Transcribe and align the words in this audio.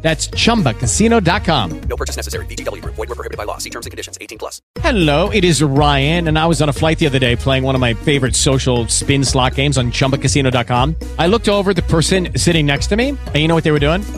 That's 0.00 0.28
chumbacasino.com. 0.28 1.80
No 1.80 1.96
purchase 1.96 2.16
necessary. 2.16 2.46
Group. 2.46 2.94
Void 2.94 3.08
were 3.08 3.14
prohibited 3.14 3.36
by 3.36 3.44
law. 3.44 3.58
See 3.58 3.70
terms 3.70 3.86
and 3.86 3.90
conditions. 3.90 4.16
18 4.20 4.38
plus. 4.38 4.62
Hello, 4.80 5.30
it 5.30 5.44
is 5.44 5.62
Ryan, 5.62 6.28
and 6.28 6.38
I 6.38 6.46
was 6.46 6.62
on 6.62 6.68
a 6.68 6.72
flight 6.72 6.98
the 6.98 7.06
other 7.06 7.18
day 7.18 7.34
playing 7.36 7.62
one 7.62 7.74
of 7.74 7.80
my 7.80 7.94
favorite 7.94 8.34
social 8.34 8.86
spin 8.88 9.24
slot 9.24 9.54
games 9.54 9.76
on 9.76 9.90
chumbacasino.com. 9.90 10.96
I 11.18 11.26
looked 11.26 11.48
over 11.48 11.70
at 11.70 11.76
the 11.76 11.82
person 11.82 12.28
sitting 12.36 12.64
next 12.64 12.86
to 12.88 12.96
me, 12.96 13.10
and 13.10 13.36
you 13.36 13.48
know 13.48 13.54
what 13.54 13.64
they 13.64 13.72
were 13.72 13.78
doing? 13.80 14.02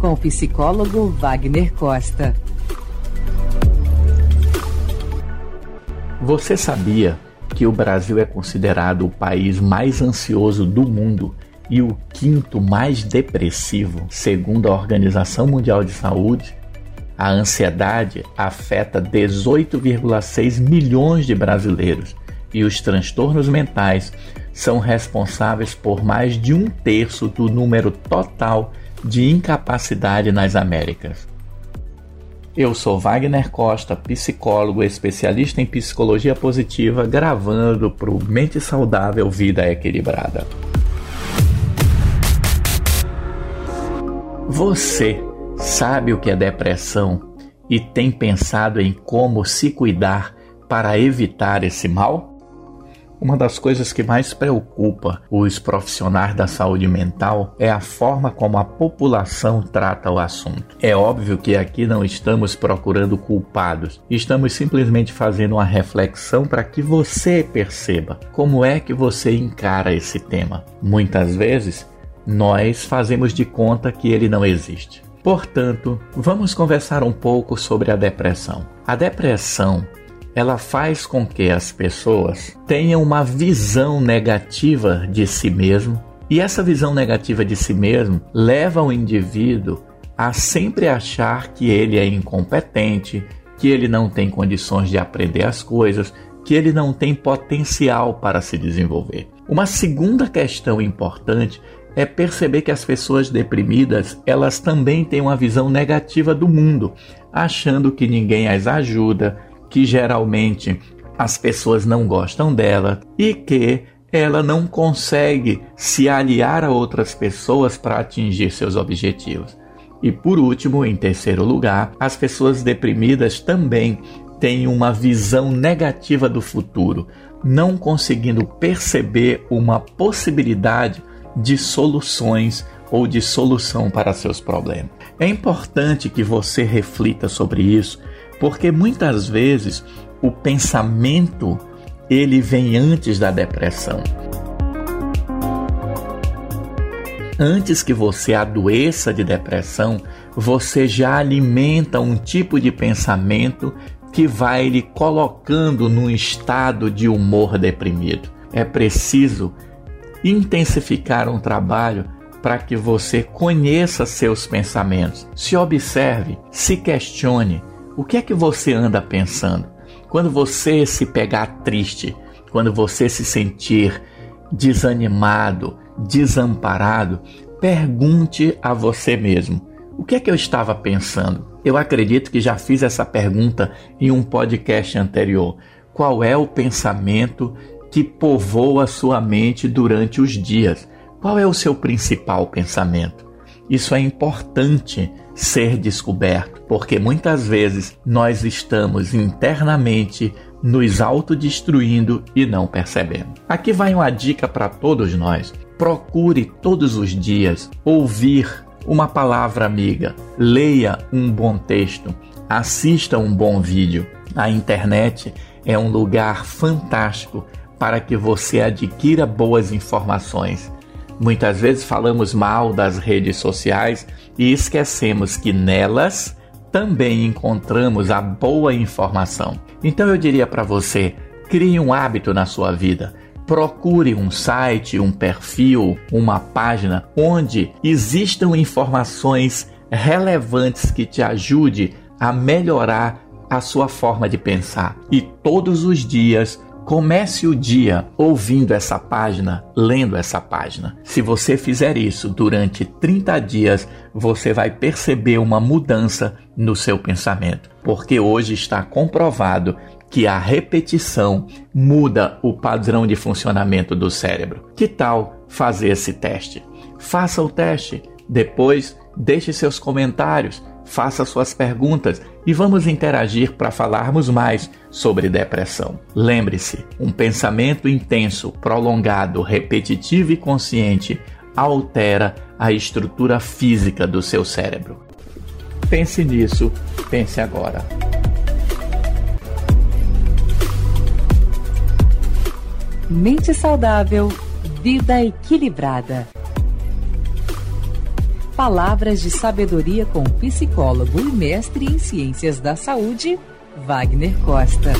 Com 0.00 0.12
o 0.12 0.16
psicólogo 0.16 1.08
Wagner 1.08 1.72
Costa. 1.72 2.32
Você 6.22 6.56
sabia 6.56 7.18
que 7.54 7.66
o 7.66 7.72
Brasil 7.72 8.18
é 8.18 8.24
considerado 8.24 9.06
o 9.06 9.10
país 9.10 9.58
mais 9.58 10.00
ansioso 10.00 10.64
do 10.64 10.82
mundo 10.82 11.34
e 11.68 11.82
o 11.82 11.98
quinto 12.12 12.60
mais 12.60 13.02
depressivo, 13.02 14.06
segundo 14.08 14.68
a 14.68 14.74
Organização 14.74 15.48
Mundial 15.48 15.82
de 15.82 15.90
Saúde? 15.90 16.56
A 17.16 17.30
ansiedade 17.30 18.24
afeta 18.36 19.02
18,6 19.02 20.60
milhões 20.60 21.26
de 21.26 21.34
brasileiros 21.34 22.14
e 22.54 22.62
os 22.62 22.80
transtornos 22.80 23.48
mentais 23.48 24.12
são 24.52 24.78
responsáveis 24.78 25.74
por 25.74 26.04
mais 26.04 26.40
de 26.40 26.54
um 26.54 26.66
terço 26.66 27.26
do 27.26 27.48
número 27.48 27.90
total 27.90 28.72
de 29.04 29.30
incapacidade 29.30 30.32
nas 30.32 30.56
Américas. 30.56 31.26
Eu 32.56 32.74
sou 32.74 32.98
Wagner 32.98 33.50
Costa, 33.50 33.94
psicólogo 33.94 34.82
especialista 34.82 35.60
em 35.60 35.66
psicologia 35.66 36.34
positiva, 36.34 37.06
gravando 37.06 37.90
para 37.90 38.10
o 38.10 38.22
Mente 38.24 38.60
Saudável 38.60 39.30
Vida 39.30 39.70
Equilibrada. 39.70 40.44
Você 44.48 45.22
sabe 45.56 46.12
o 46.12 46.18
que 46.18 46.30
é 46.30 46.36
depressão 46.36 47.36
e 47.70 47.78
tem 47.78 48.10
pensado 48.10 48.80
em 48.80 48.92
como 48.92 49.44
se 49.44 49.70
cuidar 49.70 50.34
para 50.68 50.98
evitar 50.98 51.62
esse 51.62 51.86
mal? 51.86 52.27
Uma 53.20 53.36
das 53.36 53.58
coisas 53.58 53.92
que 53.92 54.02
mais 54.02 54.32
preocupa 54.32 55.20
os 55.30 55.58
profissionais 55.58 56.34
da 56.34 56.46
saúde 56.46 56.86
mental 56.86 57.54
é 57.58 57.68
a 57.68 57.80
forma 57.80 58.30
como 58.30 58.58
a 58.58 58.64
população 58.64 59.60
trata 59.60 60.10
o 60.10 60.18
assunto. 60.18 60.76
É 60.80 60.94
óbvio 60.94 61.36
que 61.36 61.56
aqui 61.56 61.84
não 61.84 62.04
estamos 62.04 62.54
procurando 62.54 63.18
culpados, 63.18 64.00
estamos 64.08 64.52
simplesmente 64.52 65.12
fazendo 65.12 65.56
uma 65.56 65.64
reflexão 65.64 66.44
para 66.46 66.62
que 66.62 66.80
você 66.80 67.42
perceba 67.42 68.20
como 68.32 68.64
é 68.64 68.78
que 68.78 68.94
você 68.94 69.34
encara 69.34 69.92
esse 69.92 70.20
tema. 70.20 70.64
Muitas 70.80 71.34
vezes, 71.34 71.86
nós 72.24 72.84
fazemos 72.84 73.34
de 73.34 73.44
conta 73.44 73.90
que 73.90 74.12
ele 74.12 74.28
não 74.28 74.44
existe. 74.44 75.02
Portanto, 75.24 76.00
vamos 76.14 76.54
conversar 76.54 77.02
um 77.02 77.12
pouco 77.12 77.56
sobre 77.56 77.90
a 77.90 77.96
depressão. 77.96 78.64
A 78.86 78.94
depressão 78.94 79.84
ela 80.34 80.58
faz 80.58 81.06
com 81.06 81.26
que 81.26 81.50
as 81.50 81.72
pessoas 81.72 82.56
tenham 82.66 83.02
uma 83.02 83.24
visão 83.24 84.00
negativa 84.00 85.06
de 85.10 85.26
si 85.26 85.50
mesmo, 85.50 86.02
e 86.30 86.40
essa 86.40 86.62
visão 86.62 86.94
negativa 86.94 87.44
de 87.44 87.56
si 87.56 87.72
mesmo 87.72 88.20
leva 88.32 88.82
o 88.82 88.92
indivíduo 88.92 89.82
a 90.16 90.32
sempre 90.32 90.88
achar 90.88 91.48
que 91.48 91.70
ele 91.70 91.96
é 91.96 92.06
incompetente, 92.06 93.24
que 93.56 93.68
ele 93.68 93.88
não 93.88 94.10
tem 94.10 94.28
condições 94.28 94.90
de 94.90 94.98
aprender 94.98 95.44
as 95.44 95.62
coisas, 95.62 96.12
que 96.44 96.54
ele 96.54 96.72
não 96.72 96.92
tem 96.92 97.14
potencial 97.14 98.14
para 98.14 98.40
se 98.40 98.58
desenvolver. 98.58 99.28
Uma 99.48 99.66
segunda 99.66 100.28
questão 100.28 100.80
importante 100.80 101.60
é 101.94 102.06
perceber 102.06 102.62
que 102.62 102.70
as 102.70 102.84
pessoas 102.84 103.30
deprimidas, 103.30 104.20
elas 104.24 104.58
também 104.58 105.04
têm 105.04 105.20
uma 105.20 105.36
visão 105.36 105.68
negativa 105.68 106.34
do 106.34 106.48
mundo, 106.48 106.92
achando 107.32 107.92
que 107.92 108.06
ninguém 108.06 108.48
as 108.48 108.66
ajuda, 108.66 109.38
que 109.68 109.84
geralmente 109.84 110.80
as 111.18 111.36
pessoas 111.36 111.84
não 111.84 112.06
gostam 112.06 112.54
dela 112.54 113.00
e 113.18 113.34
que 113.34 113.84
ela 114.10 114.42
não 114.42 114.66
consegue 114.66 115.62
se 115.76 116.08
aliar 116.08 116.64
a 116.64 116.70
outras 116.70 117.14
pessoas 117.14 117.76
para 117.76 117.98
atingir 117.98 118.50
seus 118.50 118.76
objetivos. 118.76 119.56
E 120.02 120.12
por 120.12 120.38
último, 120.38 120.84
em 120.84 120.96
terceiro 120.96 121.44
lugar, 121.44 121.92
as 121.98 122.16
pessoas 122.16 122.62
deprimidas 122.62 123.40
também 123.40 123.98
têm 124.38 124.66
uma 124.66 124.92
visão 124.92 125.50
negativa 125.50 126.28
do 126.28 126.40
futuro, 126.40 127.08
não 127.44 127.76
conseguindo 127.76 128.44
perceber 128.44 129.44
uma 129.50 129.80
possibilidade 129.80 131.02
de 131.36 131.58
soluções 131.58 132.64
ou 132.90 133.06
de 133.06 133.20
solução 133.20 133.90
para 133.90 134.12
seus 134.12 134.40
problemas. 134.40 134.90
É 135.18 135.26
importante 135.26 136.08
que 136.08 136.22
você 136.22 136.62
reflita 136.62 137.28
sobre 137.28 137.62
isso 137.62 137.98
porque 138.38 138.70
muitas 138.70 139.28
vezes 139.28 139.84
o 140.22 140.30
pensamento 140.30 141.58
ele 142.08 142.40
vem 142.40 142.76
antes 142.76 143.18
da 143.18 143.30
depressão. 143.30 144.02
Antes 147.38 147.82
que 147.82 147.94
você 147.94 148.34
adoeça 148.34 149.14
de 149.14 149.22
depressão, 149.22 150.00
você 150.34 150.88
já 150.88 151.16
alimenta 151.18 152.00
um 152.00 152.16
tipo 152.16 152.60
de 152.60 152.72
pensamento 152.72 153.72
que 154.12 154.26
vai 154.26 154.68
lhe 154.68 154.82
colocando 154.82 155.88
num 155.88 156.10
estado 156.10 156.90
de 156.90 157.08
humor 157.08 157.56
deprimido. 157.56 158.28
É 158.52 158.64
preciso 158.64 159.54
intensificar 160.24 161.28
um 161.28 161.38
trabalho 161.38 162.06
para 162.42 162.58
que 162.58 162.74
você 162.74 163.22
conheça 163.22 164.06
seus 164.06 164.46
pensamentos, 164.46 165.28
se 165.36 165.56
observe, 165.56 166.38
se 166.50 166.76
questione 166.76 167.62
o 167.98 168.04
que 168.04 168.16
é 168.16 168.22
que 168.22 168.32
você 168.32 168.72
anda 168.72 169.02
pensando? 169.02 169.66
Quando 170.08 170.30
você 170.30 170.86
se 170.86 171.04
pegar 171.04 171.64
triste, 171.64 172.16
quando 172.52 172.72
você 172.72 173.08
se 173.08 173.24
sentir 173.24 174.00
desanimado, 174.52 175.76
desamparado, 175.98 177.20
pergunte 177.60 178.56
a 178.62 178.72
você 178.72 179.16
mesmo: 179.16 179.60
o 179.98 180.04
que 180.04 180.14
é 180.14 180.20
que 180.20 180.30
eu 180.30 180.34
estava 180.36 180.76
pensando? 180.76 181.58
Eu 181.64 181.76
acredito 181.76 182.30
que 182.30 182.40
já 182.40 182.56
fiz 182.56 182.84
essa 182.84 183.04
pergunta 183.04 183.72
em 184.00 184.12
um 184.12 184.22
podcast 184.22 184.96
anterior. 184.96 185.56
Qual 185.92 186.22
é 186.22 186.36
o 186.36 186.46
pensamento 186.46 187.52
que 187.90 188.04
povoa 188.04 188.86
sua 188.86 189.20
mente 189.20 189.66
durante 189.66 190.20
os 190.20 190.30
dias? 190.30 190.88
Qual 191.20 191.36
é 191.36 191.44
o 191.44 191.52
seu 191.52 191.74
principal 191.74 192.46
pensamento? 192.46 193.26
Isso 193.68 193.92
é 193.92 193.98
importante 193.98 195.12
ser 195.38 195.78
descoberto, 195.78 196.60
porque 196.62 196.98
muitas 196.98 197.46
vezes 197.46 197.96
nós 198.04 198.42
estamos 198.44 199.14
internamente 199.14 200.34
nos 200.60 201.00
autodestruindo 201.00 202.24
e 202.34 202.44
não 202.44 202.66
percebendo. 202.66 203.34
Aqui 203.48 203.72
vai 203.72 203.94
uma 203.94 204.10
dica 204.10 204.48
para 204.48 204.68
todos 204.68 205.14
nós. 205.14 205.54
Procure 205.78 206.52
todos 206.60 206.96
os 206.96 207.10
dias 207.10 207.70
ouvir 207.84 208.64
uma 208.84 209.06
palavra 209.06 209.64
amiga, 209.64 210.16
leia 210.36 210.98
um 211.12 211.30
bom 211.30 211.56
texto, 211.56 212.12
assista 212.48 213.16
um 213.16 213.32
bom 213.32 213.60
vídeo. 213.60 214.08
A 214.34 214.50
internet 214.50 215.32
é 215.64 215.78
um 215.78 215.88
lugar 215.88 216.44
fantástico 216.44 217.46
para 217.78 218.00
que 218.00 218.16
você 218.16 218.60
adquira 218.60 219.24
boas 219.24 219.70
informações 219.70 220.72
Muitas 221.20 221.60
vezes 221.60 221.82
falamos 221.82 222.32
mal 222.32 222.72
das 222.72 222.96
redes 222.96 223.36
sociais 223.36 224.06
e 224.38 224.52
esquecemos 224.52 225.36
que 225.36 225.52
nelas 225.52 226.36
também 226.70 227.26
encontramos 227.26 228.10
a 228.10 228.20
boa 228.20 228.72
informação. 228.72 229.58
Então 229.82 230.08
eu 230.08 230.16
diria 230.16 230.46
para 230.46 230.62
você: 230.62 231.14
crie 231.48 231.80
um 231.80 231.92
hábito 231.92 232.32
na 232.32 232.46
sua 232.46 232.72
vida. 232.72 233.14
Procure 233.46 234.14
um 234.14 234.30
site, 234.30 235.00
um 235.00 235.10
perfil, 235.10 235.98
uma 236.12 236.38
página 236.38 237.08
onde 237.16 237.72
existam 237.82 238.54
informações 238.56 239.70
relevantes 239.90 240.90
que 240.90 241.06
te 241.06 241.22
ajude 241.22 241.94
a 242.20 242.30
melhorar 242.30 243.26
a 243.48 243.62
sua 243.62 243.88
forma 243.88 244.28
de 244.28 244.36
pensar. 244.36 244.96
E 245.10 245.22
todos 245.22 245.84
os 245.84 246.00
dias 246.04 246.62
Comece 246.88 247.46
o 247.46 247.54
dia 247.54 248.08
ouvindo 248.16 248.72
essa 248.72 248.98
página, 248.98 249.62
lendo 249.76 250.16
essa 250.16 250.40
página. 250.40 250.96
Se 251.04 251.20
você 251.20 251.54
fizer 251.58 251.98
isso 251.98 252.30
durante 252.30 252.82
30 252.82 253.38
dias, 253.40 253.86
você 254.14 254.54
vai 254.54 254.70
perceber 254.70 255.36
uma 255.36 255.60
mudança 255.60 256.38
no 256.56 256.74
seu 256.74 256.98
pensamento, 256.98 257.68
porque 257.84 258.18
hoje 258.18 258.54
está 258.54 258.82
comprovado 258.82 259.76
que 260.08 260.26
a 260.26 260.38
repetição 260.38 261.46
muda 261.74 262.38
o 262.40 262.54
padrão 262.54 263.06
de 263.06 263.14
funcionamento 263.14 263.94
do 263.94 264.10
cérebro. 264.10 264.70
Que 264.74 264.88
tal 264.88 265.44
fazer 265.46 265.88
esse 265.90 266.14
teste? 266.14 266.64
Faça 266.98 267.42
o 267.42 267.50
teste, 267.50 268.02
depois 268.26 268.96
deixe 269.14 269.52
seus 269.52 269.78
comentários 269.78 270.62
faça 270.88 271.24
suas 271.24 271.52
perguntas 271.52 272.20
e 272.46 272.52
vamos 272.52 272.86
interagir 272.86 273.52
para 273.52 273.70
falarmos 273.70 274.28
mais 274.28 274.70
sobre 274.90 275.28
depressão. 275.28 276.00
Lembre-se, 276.14 276.84
um 276.98 277.12
pensamento 277.12 277.88
intenso, 277.88 278.50
prolongado, 278.52 279.42
repetitivo 279.42 280.32
e 280.32 280.36
consciente 280.36 281.20
altera 281.54 282.34
a 282.58 282.72
estrutura 282.72 283.38
física 283.38 284.06
do 284.06 284.22
seu 284.22 284.44
cérebro. 284.44 285.04
Pense 285.90 286.24
nisso, 286.24 286.72
pense 287.10 287.40
agora. 287.40 287.84
Mente 293.10 293.54
saudável, 293.54 294.28
vida 294.82 295.22
equilibrada. 295.24 296.26
Palavras 298.58 299.20
de 299.20 299.30
sabedoria 299.30 300.04
com 300.04 300.18
o 300.18 300.30
psicólogo 300.30 301.20
e 301.20 301.22
mestre 301.22 301.84
em 301.84 301.96
ciências 301.96 302.58
da 302.58 302.74
saúde, 302.74 303.38
Wagner 303.86 304.36
Costa. 304.44 304.94